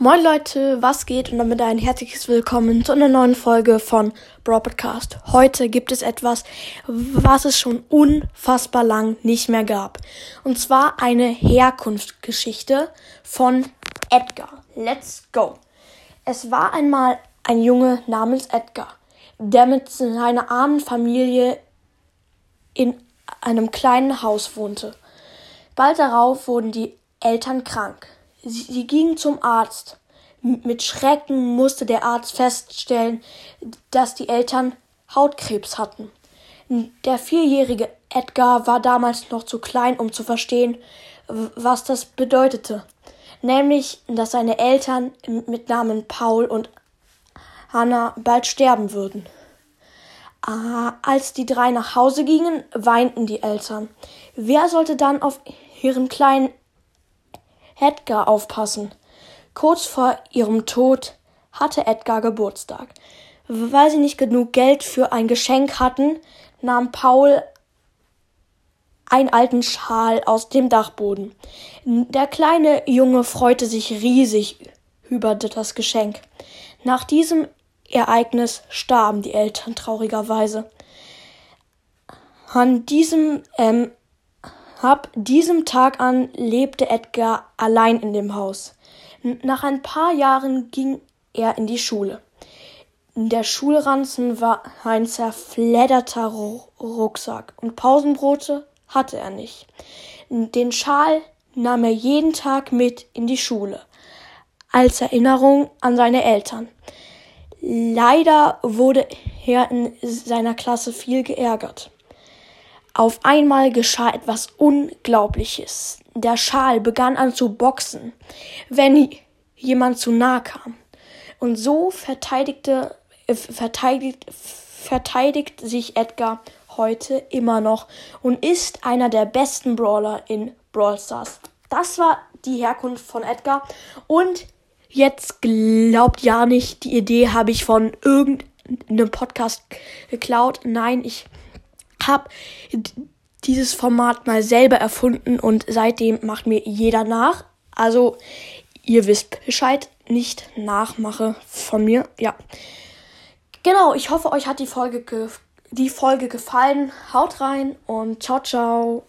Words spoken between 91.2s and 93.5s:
er in die Schule. Der